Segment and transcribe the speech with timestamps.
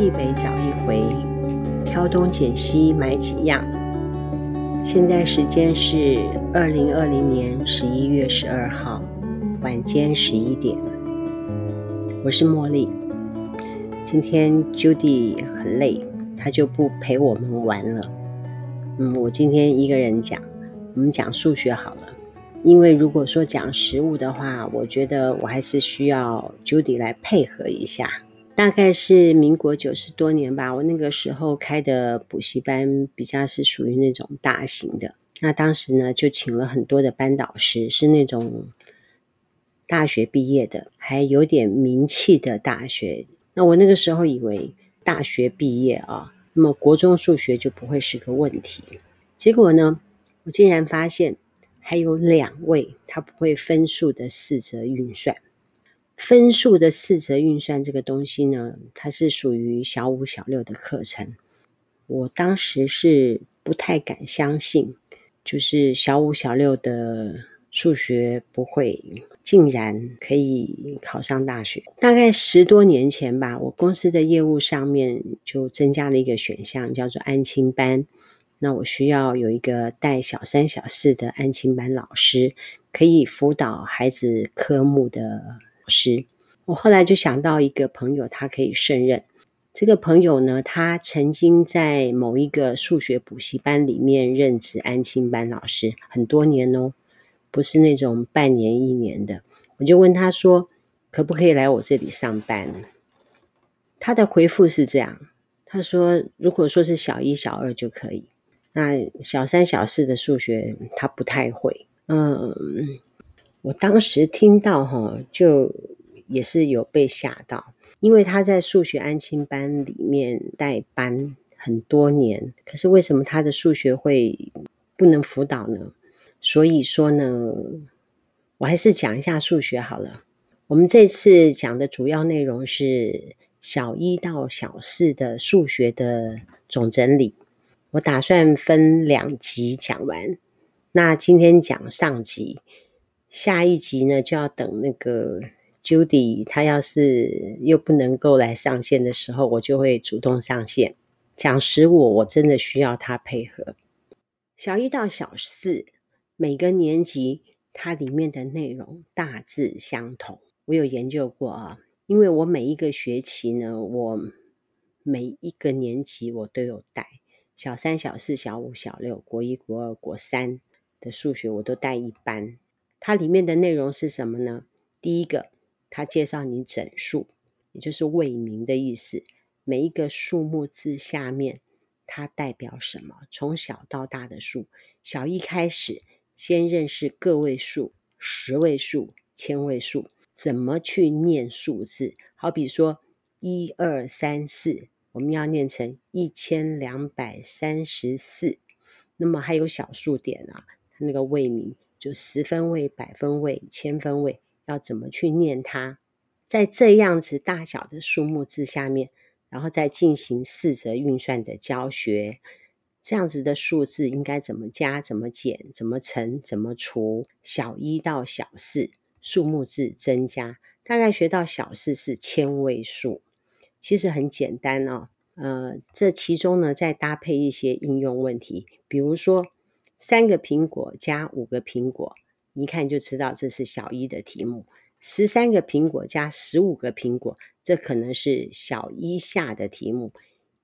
[0.00, 1.02] 地北找一回，
[1.84, 3.62] 挑东拣西买几样。
[4.82, 6.20] 现在时间是
[6.54, 9.02] 二零二零年十一月十二号
[9.60, 10.74] 晚间十一点。
[12.24, 12.88] 我是茉莉。
[14.02, 16.00] 今天 Judy 很累，
[16.34, 18.00] 她就不陪我们玩了。
[18.98, 20.40] 嗯，我今天一个人讲，
[20.94, 22.06] 我们讲数学好了。
[22.62, 28.08] 因为如果说讲实物的话，我觉得我还是需要 Judy 来配合一下。
[28.54, 35.14] 大概是民国九十多年吧，我那个时候开的补习班比较是属于那种大型的。
[35.40, 38.68] 那当时呢，就请了很多的班导师，是那种
[39.86, 43.26] 大学毕业的，还有点名气的大学。
[43.54, 48.82] 那我那个时候以为大学毕业啊，那么国中数学就不会是个问题。
[49.38, 50.00] 结果呢，
[50.44, 51.36] 我竟然发现。
[51.82, 55.34] 还有两位，他不会分数的四则运算。
[56.20, 61.34] 分数的四则运算这个东西呢，它是属于小五、小六的课程。
[62.06, 64.94] 我当时是不太敢相信，
[65.42, 67.36] 就是小五、小六的
[67.70, 69.02] 数学不会，
[69.42, 71.82] 竟然可以考上大学。
[71.98, 78.04] 大概十多年前吧，我公司的业务上面就增加了一个选项，叫做安亲班。
[78.58, 82.54] 那我需要有一个带小三、小四的安亲班老师，
[82.92, 85.56] 可以辅导孩子科目的
[85.90, 86.24] 师。
[86.64, 89.24] 我后来就想到一个朋友，他可以胜任。
[89.74, 96.92] 这个朋友呢，他曾经在某一个数学补习班里面任职安亲班老师很多年哦，
[97.50, 99.42] 不是那种半年一年的。
[99.78, 100.68] 我就问他说，
[101.10, 102.84] 可不可以来我这里上班？
[103.98, 105.20] 他的回复是这样，
[105.64, 108.24] 他说，如果说是小一、小二就可以。
[108.72, 112.54] 那小三、小四的数学他不太会，嗯，
[113.62, 115.74] 我当时听到哈，就
[116.28, 124.50] 也是有被吓到，因为他在数学安亲班里面带班很多年，可是为什么他的数学会
[124.96, 125.92] 不能辅导呢？
[126.40, 127.54] 所以说呢，
[128.58, 130.24] 我还是讲一下数学好了。
[130.68, 137.34] 我们这次讲的主要内容是小一到小四的数学的总整理。
[137.90, 140.38] 我打算分两集讲完，
[140.92, 142.60] 那今天讲上集，
[143.30, 145.40] 下一集呢就要等那个
[145.84, 150.96] Judy 他要是又不能够来上线的时候，我就会主动上线。
[151.36, 153.76] 讲实我，我真的需要他配合。
[154.56, 155.86] 小一到小四
[156.36, 157.42] 每个年级
[157.72, 164.20] 它里面的内容大致相同，我有研究过啊，因为我每一个学期呢，我
[165.02, 167.06] 每一个年级我都有带。
[167.54, 170.60] 小三、小四、小五、小六、国一、国二、国三
[171.00, 172.58] 的数学我都带一班。
[173.00, 174.66] 它里面的内容是什么呢？
[175.00, 175.50] 第一个，
[175.88, 177.26] 它介绍你整数，
[177.72, 179.24] 也就是位名的意思。
[179.64, 181.60] 每一个数目字下面
[182.06, 183.22] 它代表什么？
[183.30, 184.66] 从小到大的数，
[185.02, 186.02] 小一开始
[186.36, 192.14] 先认识个位数、十位数、千位数，怎么去念数字？
[192.36, 193.00] 好比说
[193.40, 194.88] 一二三四。
[195.12, 198.58] 我们要念成一千两百三十四，
[199.16, 200.68] 那么还有小数点啊，
[200.98, 205.98] 那个位名就十分位、百分位、千分位，要怎么去念它？
[206.48, 209.10] 在这样子大小的数目字下面，
[209.50, 212.38] 然后再进行四则运算的教学，
[213.02, 217.28] 这样子的数字应该怎么加、怎么减、怎么乘、怎么除？
[217.42, 218.90] 小一到小四
[219.20, 223.20] 数目字增加，大概学到小四是千位数。
[223.78, 229.46] 其实很简单哦，呃，这其中呢，再搭配一些应用问题，比如说
[230.00, 232.14] 三个苹果加五个苹果，
[232.54, 234.64] 一看就知道这是小一的题目；
[234.98, 240.08] 十三个苹果加十五个苹果，这可能是小一下的题目；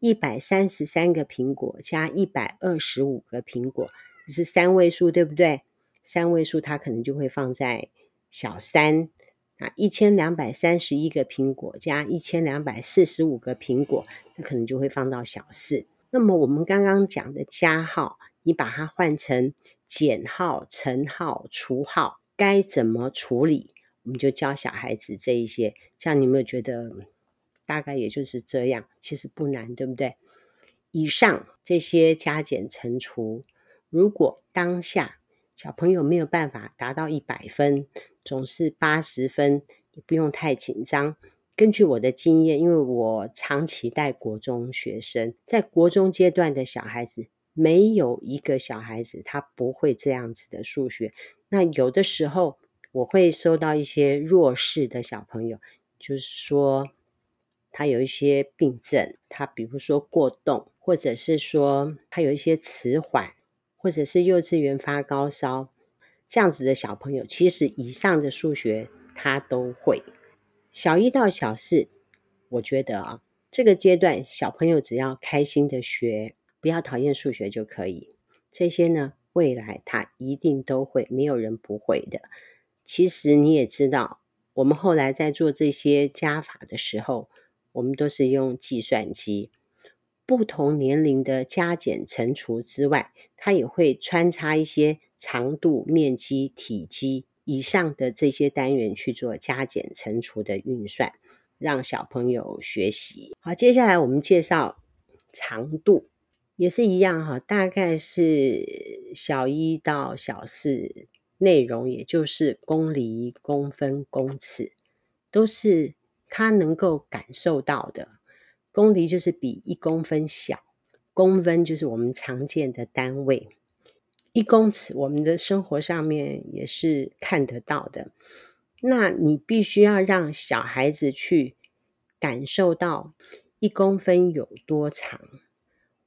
[0.00, 3.88] 一百三十三个苹果加一百二十五个苹果，
[4.26, 5.60] 这是三位数，对不对？
[6.02, 7.90] 三位数它可能就会放在
[8.30, 9.10] 小三。
[9.58, 15.86] 啊，一千两百三十一个苹果加一千两百四十五个苹果，这可能就会放到小四。
[16.10, 19.52] 那么我们刚刚讲的加号，你把它换成
[19.88, 23.74] 减号、乘号、除号，该怎么处理？
[24.04, 25.74] 我们就教小孩子这一些。
[25.98, 26.92] 这样你有没有觉得
[27.66, 28.88] 大概也就是这样？
[29.00, 30.14] 其实不难，对不对？
[30.92, 33.42] 以上这些加减乘除，
[33.90, 35.18] 如果当下
[35.56, 37.88] 小朋友没有办法达到一百分，
[38.24, 39.62] 总是八十分，
[39.94, 41.16] 也不用太紧张。
[41.56, 47.26] 根据我的经验，因为我长期带国中学生，在国中阶段的小孩子，
[47.56, 51.12] 没有一个小孩子他不会这样子的数学。
[51.48, 52.58] 那有的时候
[52.92, 55.58] 我会收到一些弱势的小朋友，
[55.98, 56.90] 就是说
[57.72, 63.34] 他有一些病症，他比如说过动，或者是说他有一些迟缓，
[63.76, 65.70] 或者是幼稚园发高烧，
[66.28, 70.02] 这样子的小朋友，其实以上的数学他都会。
[70.70, 71.88] 小一到小四，
[72.50, 76.34] 我觉得啊，这个阶段小朋友只要开心的学，
[76.66, 78.16] 不要讨厌数学就可以。
[78.50, 82.22] 这些呢，未来他一定都会，没有人不会的。
[82.82, 84.18] 其实你也知道，
[84.52, 87.30] 我们后来在做这些加法的时候，
[87.70, 89.52] 我们都是用计算机。
[90.26, 101.12] 不同年龄的加减乘除之外，它也会穿插一些长度、面积、体积以上的这些单元去做加减乘除的运算，
[101.58, 103.36] 让小朋友学习。
[103.38, 104.82] 好，接下来我们介绍
[105.32, 106.08] 长度。
[106.56, 111.06] 也是一样哈，大概是小一到小四，
[111.36, 114.72] 内容也就是公厘、公分、公尺，
[115.30, 115.94] 都是
[116.28, 118.08] 他能够感受到的。
[118.72, 120.64] 公厘就是比一公分小，
[121.12, 123.48] 公分就是我们常见的单位，
[124.32, 128.10] 一公尺我们的生活上面也是看得到的。
[128.80, 131.54] 那你必须要让小孩子去
[132.18, 133.14] 感受到
[133.58, 135.20] 一公分有多长。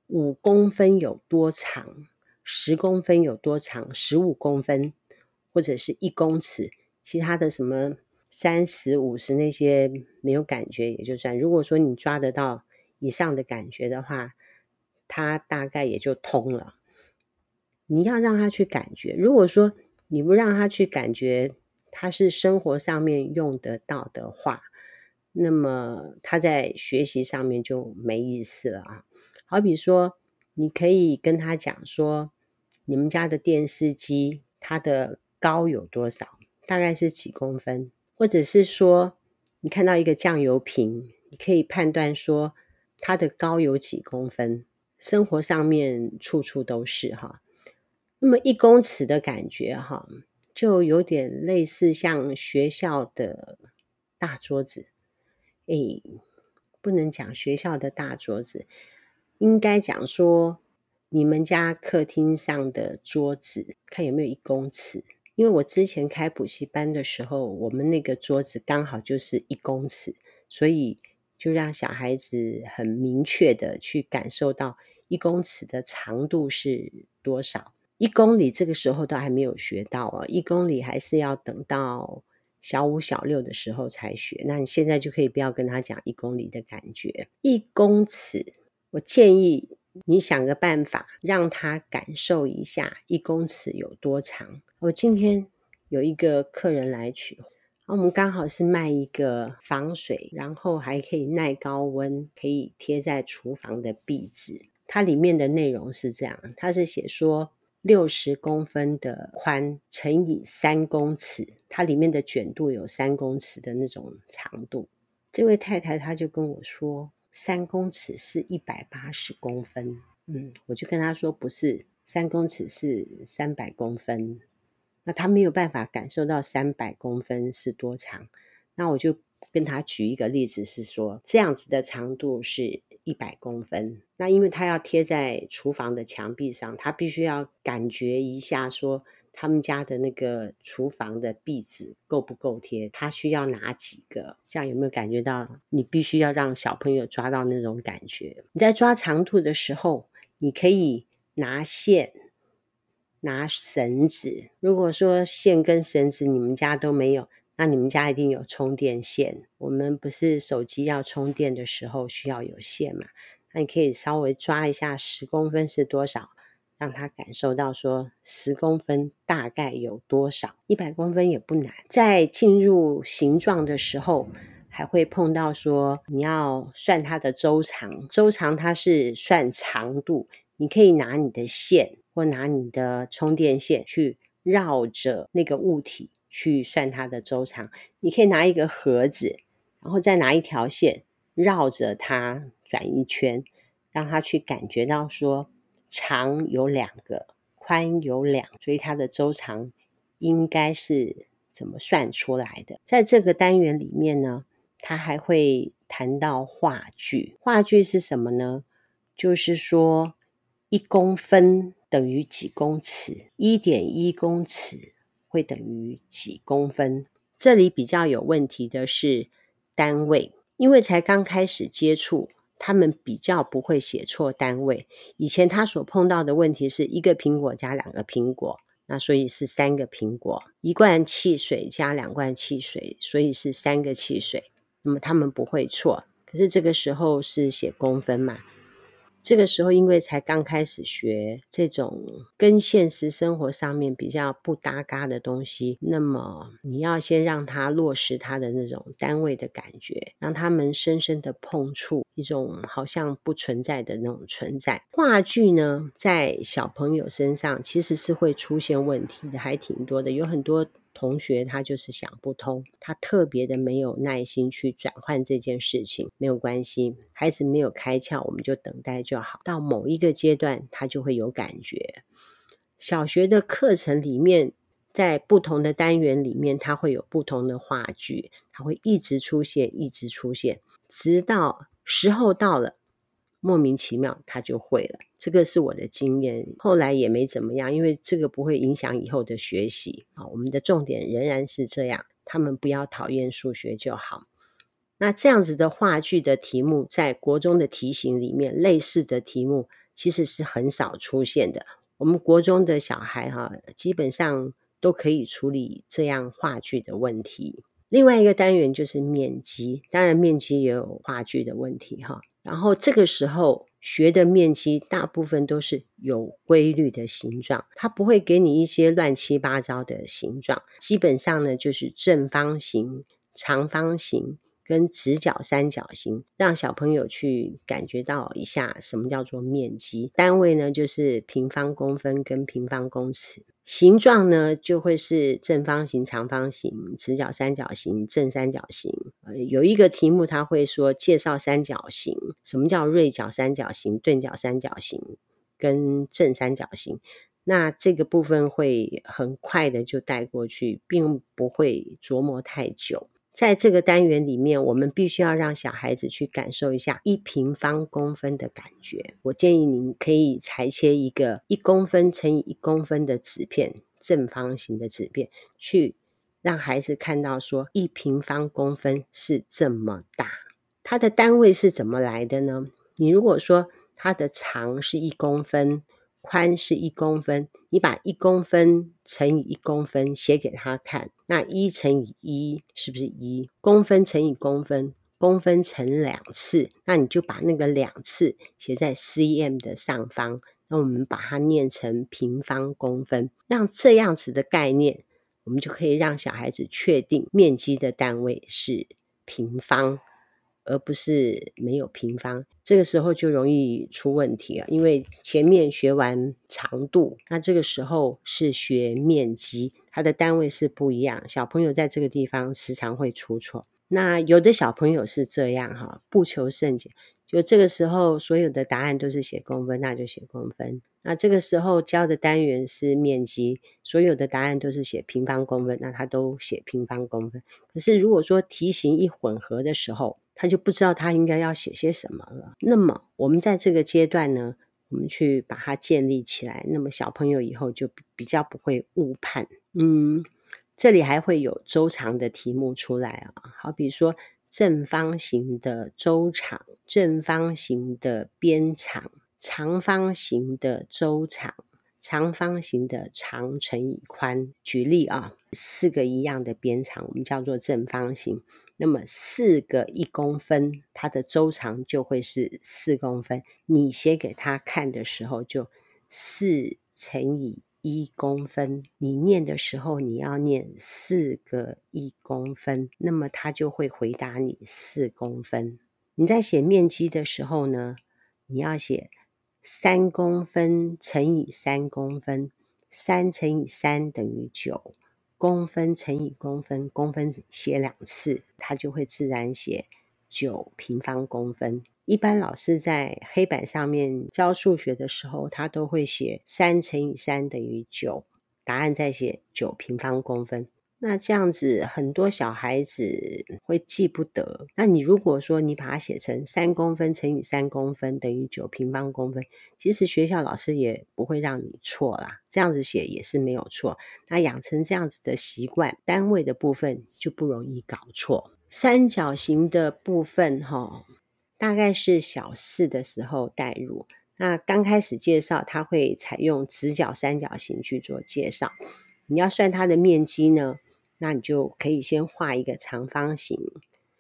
[0.10, 2.08] 五公分有多长？
[2.44, 3.94] 十公分有多长？
[3.94, 4.92] 十五公分，
[5.54, 6.72] 或者是一公尺？
[7.04, 7.96] 其他的什么
[8.28, 9.92] 三十五十那些
[10.22, 11.38] 没有感觉也就算。
[11.38, 12.66] 如果说你抓得到
[12.98, 14.34] 以上的感觉的话，
[15.08, 16.76] 他大概也就通了。
[17.86, 19.16] 你要让他去感觉。
[19.18, 19.74] 如果说
[20.08, 21.54] 你不让他去感觉，
[21.92, 24.64] 他是生活上面用得到的话，
[25.32, 29.06] 那么他在学习上面就没意思了啊。
[29.52, 30.16] 好比说，
[30.54, 32.32] 你可以跟他讲说，
[32.86, 36.38] 你们家的电视机它的高有多少？
[36.68, 37.92] 大概是几公分？
[38.14, 39.18] 或者是说，
[39.62, 42.54] 你看到一个酱油瓶，你可以判断说
[43.00, 44.66] 它的高有几公分？
[45.00, 47.42] 生活上面处处都是哈。
[48.20, 50.08] 那么一公尺的感觉哈，
[50.54, 53.58] 就有点类似像学校的
[54.20, 54.86] 大桌子。
[55.66, 56.04] 诶，
[56.82, 58.68] 不能讲学校的大桌子。
[59.40, 60.60] 应该讲说，
[61.10, 65.04] 你们家客厅上的桌子，看有没有一公尺？
[65.36, 70.16] 因为我之前开补习班的时候，我们那个桌子刚好就是一公尺，
[70.50, 71.00] 所以
[71.38, 74.78] 就让小孩子很明确的去感受到
[75.08, 76.92] 一公尺的长度是
[77.24, 77.74] 多少。
[77.98, 82.24] 一公里这个时候都还没有学到啊，一公里还是要等到
[82.60, 84.44] 小五、小六的时候才学。
[84.46, 88.59] 那你现在就可以不要跟他讲一公里的感觉，一公尺。
[88.92, 94.62] 我建议你想个办法，让他感受一下一公尺有多长。
[94.80, 95.46] 我今天
[95.90, 97.38] 有一个客人来取，
[97.86, 104.66] 我们刚好是卖一个防水，然后还可以耐高温，可以贴在厨房的壁纸。
[104.88, 107.52] 它里面的内容是这样，它是写说
[107.84, 114.88] 六十公分的宽乘以三公尺，它里面的卷度有三公尺的那种长度。
[115.32, 117.12] 这位太太她就跟我说。
[117.42, 124.42] 三公尺是一百八十公分，嗯，我就跟他说不是，三公尺是三百公分。
[125.06, 128.28] 那他没有办法感受到三百公分是多长，
[128.76, 129.18] 那我就
[129.54, 134.02] 跟他举一个例子，是说这样子的长度是一百公分。
[134.18, 139.06] 那因为他要贴在厨房的墙壁上，他必须要感觉一下说。
[139.32, 142.90] 他们家的那个厨房的壁纸够不够贴？
[142.90, 144.38] 他需要哪几个？
[144.50, 145.48] 这样有没有感觉到？
[145.70, 148.44] 你必须要让小朋友抓到那种感觉。
[148.52, 150.10] 你在抓长度的时候，
[150.40, 151.06] 你可以
[151.36, 152.12] 拿线、
[153.22, 154.50] 拿绳子。
[154.60, 159.44] 如果说线跟绳子你们家都没有，那你们家一定有充电线。
[159.58, 163.06] 我们不是手机要充电的时候需要有线嘛？
[163.54, 166.30] 那你可以稍微抓一下十公分是多少？
[166.80, 171.74] 让他感受到说十公分大概有多少，一百公分也不难。
[171.90, 174.30] 在进入形状的时候，
[174.70, 187.70] 还会碰到说你要算它的周长，周长它是算长度，你可以拿你的线或拿你的充电线去绕着那个物体去算它的周长。
[188.00, 189.40] 你可以拿一个盒子，
[189.84, 191.04] 然后再拿一条线
[191.36, 193.44] 绕着它转一圈，
[193.92, 195.50] 让它去感觉到说。
[195.90, 199.72] 长有两个，宽有两，所以它的周长
[200.20, 202.80] 应该是怎么算出来的？
[202.86, 204.46] 在这个单元里面呢，
[204.80, 207.36] 它还会谈到话距。
[207.40, 208.64] 话距是什么呢？
[209.16, 210.14] 就是说
[210.70, 214.94] 一公分等于几公尺，一点一公尺
[215.28, 217.06] 会等于几公分。
[217.38, 219.28] 这里比较有问题的是
[219.74, 224.88] 单位，因为才刚开始接触，他们比较不会写错单位。
[225.18, 234.52] 以前他所碰到的问题是一个苹果加两个苹果，那所以是三个苹果；一罐汽水加两罐汽水，所以是三个汽水。
[234.82, 238.40] 那么他们不会错，可是这个时候是写公分嘛？
[239.22, 242.04] 这个时候，因为才刚开始学这种
[242.38, 254.82] 跟现实生活上面比较不搭嘎的东西，那么你要先让他落实他的那种单位的感觉，让他们深深的碰触一种好像不存在的那种存在。
[254.92, 260.66] 话剧呢，在小朋友身上其实是会出现问题的，还挺多的，有很多。
[260.94, 269.40] 同学他就是想不通，他特别的没有耐心去转换这件事情，没有关系，孩子没有开窍，我们就等待就好。
[269.44, 272.04] 到某一个阶段，他就会有感觉。
[272.78, 274.54] 小学的课程里面，
[274.92, 282.79] 在不同的单元里面，它会有不同的话剧，它会一直出现，一直出现，直到时候到了。
[283.42, 285.00] 莫名其妙，他就会了。
[285.18, 290.28] 这个是我的经验，后来也没怎么样，因为这个不会影响以后的学习啊。
[290.28, 294.28] 我们的重点仍然是这样，他们不要讨厌数学就好。
[294.98, 301.66] 那这样子的话剧的题目，在国中的题型里面，类似的题目其实是很少出现的。
[301.98, 307.64] 我们国中的小孩哈，基本上都可以处理这样话剧的问题。
[307.88, 312.22] 另外一个单元就是面积，当然面积也有话剧的问题哈。
[312.50, 320.64] 然后这个时候学的面积大部分都是有规律的形状，它不会给你一些乱七八糟的形状。
[320.80, 324.40] 基本上呢，就是正方形、长方形
[324.70, 330.12] 跟直角三角形，让小朋友去感觉到一下什么叫做面积。
[330.14, 333.44] 单位呢，就是平方公分跟平方公尺。
[333.64, 338.94] 形状呢，就会是正方形、长方形、直角三角形、正三角形。
[339.26, 345.02] 呃，有一个题目，他会说介绍三角形，什么叫锐角三角形、钝角三角形
[345.58, 347.00] 跟正三角形？
[347.44, 353.10] 那这个部分会很快的就带过去，并不会琢磨太久。
[353.40, 359.16] 在这个单元里面，我们必须要让小孩子去感受一下一平方公分的感觉。
[359.22, 365.96] 我建议您可以裁切一个一公分乘以一公分的纸片，正方形的纸片，去
[366.42, 370.30] 让孩子看到说一平方公分是这么大。
[370.84, 372.68] 它的单位是怎么来的呢？
[372.98, 375.84] 你如果说它的长是一公分。
[376.22, 383.52] 宽是一公分，你把一公分乘以一公分写给他看，那一乘以一是不是一？
[383.62, 395.04] 公分乘以公分，公分乘两次，那你就把那个两次写在 cm 的上方，那我们把它念成平方公分，让这样子的概念，
[395.44, 398.88] 我们就可以让小孩子确定面积的单位是
[399.26, 400.00] 平方。
[400.70, 404.66] 而不是没有平方，这个时候就容易出问题了。
[404.70, 411.28] 因为前面学完长度，那这个时候是学面积，它的单位是不一样。
[411.28, 413.66] 小朋友在这个地方时常会出错。
[413.88, 416.92] 那有的小朋友是这样哈，不求甚解，
[417.26, 420.84] 就这个时候所有的答案都是写公分，那就写公分。
[421.02, 427.42] 那这个时候教的单元是面积，所有的答案都是写平方公分，那他都写平方公分。
[427.74, 432.56] 可是如果说题型一混合的时候，他就不知道他应该要写些什么了。
[432.62, 434.56] 那么我们在这个阶段呢，
[434.88, 439.50] 我们去把它建立起来，那么小朋友以后就比较不会误判。
[439.74, 440.24] 嗯，
[440.78, 444.16] 这里还会有周长的题目出来啊，好比说
[444.50, 451.54] 正方形的周长、正方形的边长、长方形的周长、
[452.00, 454.54] 长方形的长乘以宽。
[454.64, 458.42] 举例啊，四个一样的边长，我们叫做正方形。
[458.82, 463.44] 那么四个一公分，它的周长就会是四公分。
[463.66, 465.68] 你写给他看的时候，就
[466.08, 468.84] 四乘以一公分。
[468.98, 475.78] 你念的时候，你要念四个一公分，那么他就会回答你四公分。
[476.16, 477.98] 你在写面积的时候呢，
[478.46, 479.10] 你要写
[479.62, 482.54] 三公分乘以三公分，
[482.90, 484.94] 三乘以三等于九。
[485.40, 489.86] 公分乘以公分，公分写两次，它就会自然写
[490.28, 491.82] 九平方公分。
[492.04, 498.26] 一般老师在黑板上面教数学的时候，他都会写三乘以三等于九，
[498.66, 500.68] 答案再写九平方公分。
[501.02, 504.68] 那这样子，很多小孩子会记不得。
[504.76, 509.42] 那你如果说你把它写成三公分乘以三公分等于九平方公分，
[509.78, 512.42] 其实学校老师也不会让你错啦。
[512.50, 513.98] 这样子写也是没有错。
[514.28, 518.52] 那养成这样子的习惯，单位的部分就不容易搞错。
[518.70, 521.06] 三角形的部分哈，
[521.58, 524.06] 大概是小四的时候带入。
[524.38, 528.72] 那刚开始介绍，它会采用直角三角形去做介绍。
[529.28, 530.78] 你要算它的面积呢，
[531.20, 533.58] 那你就可以先画一个长方形，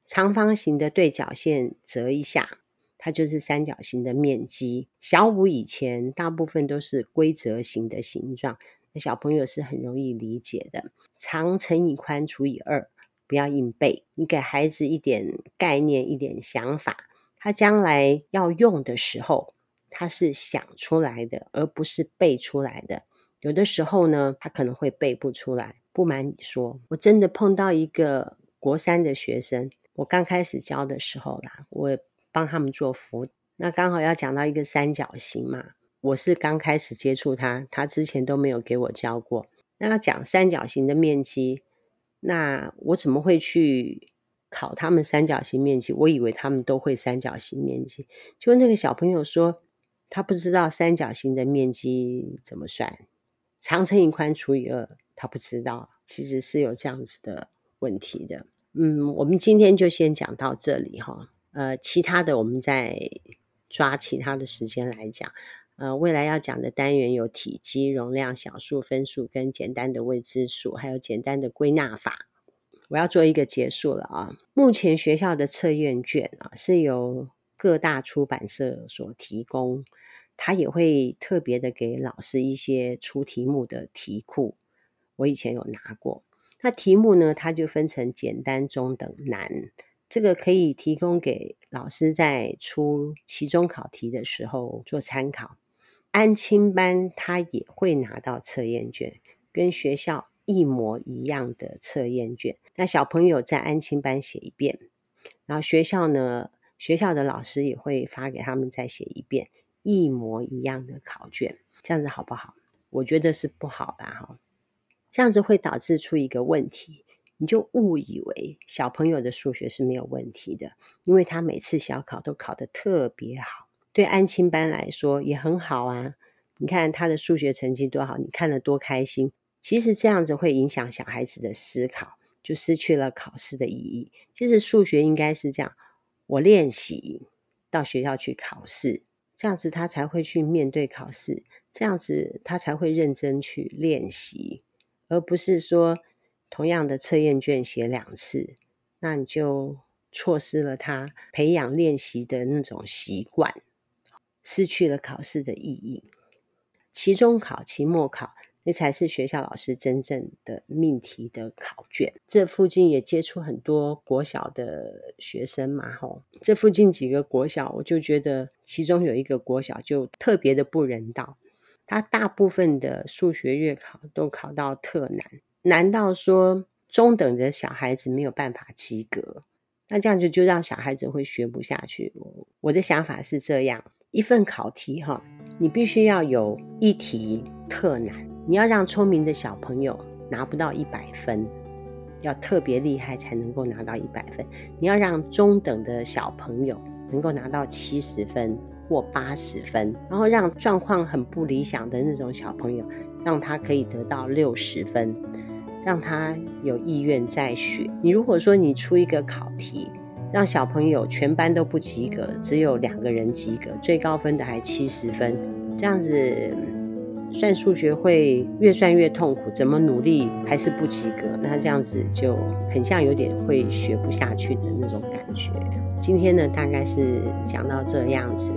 [0.06, 2.60] 长方形的对角线折一下，
[2.98, 4.88] 它就是三角形的面积。
[5.00, 8.60] 小五以前大部分都是规则形的形状，
[8.94, 10.91] 那小朋友是很容易理解的。
[11.18, 12.89] 长乘以宽除以二，
[13.25, 19.56] 不要硬背，你给孩子一点概念，一点想法，他将来要用的时候。
[19.91, 23.06] 他是想出来的，而不是背出来的。
[23.39, 25.78] 有的时候呢，他可能会背不出来。
[25.91, 31.98] 不瞒你说，我真的碰到一个国三的学生，我刚开始教的时候啦，我
[32.31, 33.27] 帮他们做辅，
[33.58, 35.72] 那刚好要讲到一个三角形嘛。
[36.01, 39.48] 我是刚开始接触他，他之前都没有给我教过。
[39.77, 41.63] 那要讲三角形的面积，
[42.22, 44.12] 那我怎么会去
[44.50, 45.93] 考他们三角形面积？
[45.93, 49.62] 我以为他们都会三角形面积，就那个小朋友说。
[50.12, 52.98] 他不知道三角形的面积怎么算，
[53.60, 57.50] 长乘以宽除以二，他不知道，其实是有这样子的
[57.80, 58.46] 问题的。
[58.72, 62.98] 嗯，我们今天就先讲到这里哈，呃，其他的我们再
[63.68, 65.30] 抓其他的时间来讲。
[65.76, 72.30] 呃，未来要讲的单元有体积、容量、小数、分数跟简单的未知数，还有简单的归纳法。
[72.88, 74.38] 我要做一个结束了啊。
[74.54, 79.84] 目前学校的测验卷啊，是由各大出版社所提供。
[80.42, 84.56] 他也会特别的给老师一些出题目的题库，
[85.20, 86.24] 我以前有拿过。
[86.62, 89.72] 那题目呢，它就分成简单、中等、难，
[90.10, 95.56] 这个可以提供给老师在出期中考题的时候做参考。
[96.12, 99.20] 安亲班他也会拿到测验卷，
[99.52, 102.58] 跟学校一模一样的测验卷。
[102.76, 104.80] 那小朋友在安亲班写一遍，
[105.46, 109.50] 然后学校呢，学校的老师也会发给他们再写一遍。
[109.82, 112.53] 一模一样的考卷，这样子好不好？
[112.90, 114.38] 我觉得是不好的哈。
[115.11, 117.05] 这样子会导致出一个问题，
[117.37, 126.15] 你就误以为小朋友的数学是没有问题的，因为他每次小考都考得特别好，对安亲班来说也很好啊。
[126.57, 129.31] 你看他的数学成绩多好，你看了多开心。
[129.61, 134.11] 其实这样子会影响小孩子的思考，就失去了考试的意义。
[134.33, 135.74] 其实数学应该是这样，
[136.27, 137.27] 我练习
[137.69, 139.03] 到学校去考试。
[139.35, 144.63] 这样子他才会去面对考试，这样子他才会认真去练习，
[145.09, 145.98] 而不是说
[146.50, 148.55] 同样的测验卷写两次，
[149.00, 149.77] 那你就
[150.11, 153.61] 错失了他培养练习的那种习惯，
[154.41, 156.05] 失去了考试的意义。
[156.93, 158.33] 期中考、期末考。
[158.63, 162.13] 那才是学校老师真正的命题的考卷。
[162.27, 166.24] 这附近也接触很多国小的学生嘛，吼。
[166.41, 171.37] 这附近几个国小，我就觉得其中有一个国小就特别的不人道。
[171.90, 175.25] 他大部分的数学月考都考到特难，
[175.64, 179.42] 难道说中等的小孩子没有办法及格？
[179.88, 182.14] 那这样就就让小孩子会学不下去。
[182.62, 185.20] 我的想法是这样：一份考题哈，
[185.58, 188.16] 你必须要有一题特难。
[188.46, 190.00] 你要让聪明的小朋友
[190.30, 191.44] 拿不到一百分，
[192.22, 194.46] 要特别厉害才能够拿到一百分。
[194.80, 198.56] 你要让中等的小朋友能够拿到七十分
[198.90, 202.84] 过八十分，然后让状况很不理想的那种小朋友，
[203.24, 205.16] 让他可以得到六十分，
[205.86, 207.90] 让他有意愿再学。
[208.02, 209.90] 你如果说你出一个考题，
[210.34, 215.38] 让小朋友全班都不及格，只有两个人及格，最高分的还七十分，
[215.78, 216.54] 这样子。
[217.32, 222.36] 算数学会越算越痛苦，怎么努力还是不及格，那这样子就
[222.72, 225.52] 很像有点会学不下去的那种感觉。
[226.02, 228.52] 今天呢，大概是讲到这样子。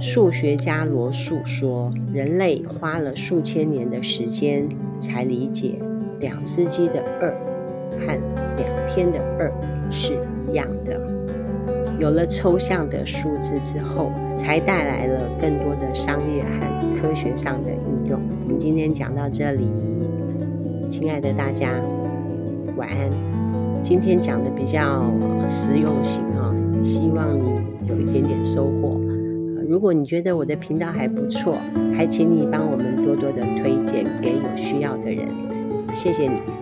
[0.00, 4.66] 数学家罗素说，人类花了数千年的时间
[4.98, 5.78] 才理解
[6.20, 7.30] 两只鸡的二
[7.98, 8.06] 和
[8.56, 9.52] 两天的二
[9.90, 10.14] 是
[10.48, 10.98] 一样的。
[11.98, 18.18] 有了抽象的数字之后，才带来了更多的商业和科学上的应用。
[18.44, 19.66] 我们今天讲到这里，
[20.90, 21.78] 亲爱的大家，
[22.74, 23.10] 晚安。
[23.82, 25.04] 今天讲的比较
[25.46, 28.98] 实用型哈，希望你有一点点收获。
[29.70, 31.56] 如果你觉得我的频道还不错，
[31.96, 35.28] 还请你帮我们多多的推荐给有需要的人，
[35.94, 36.59] 谢谢你。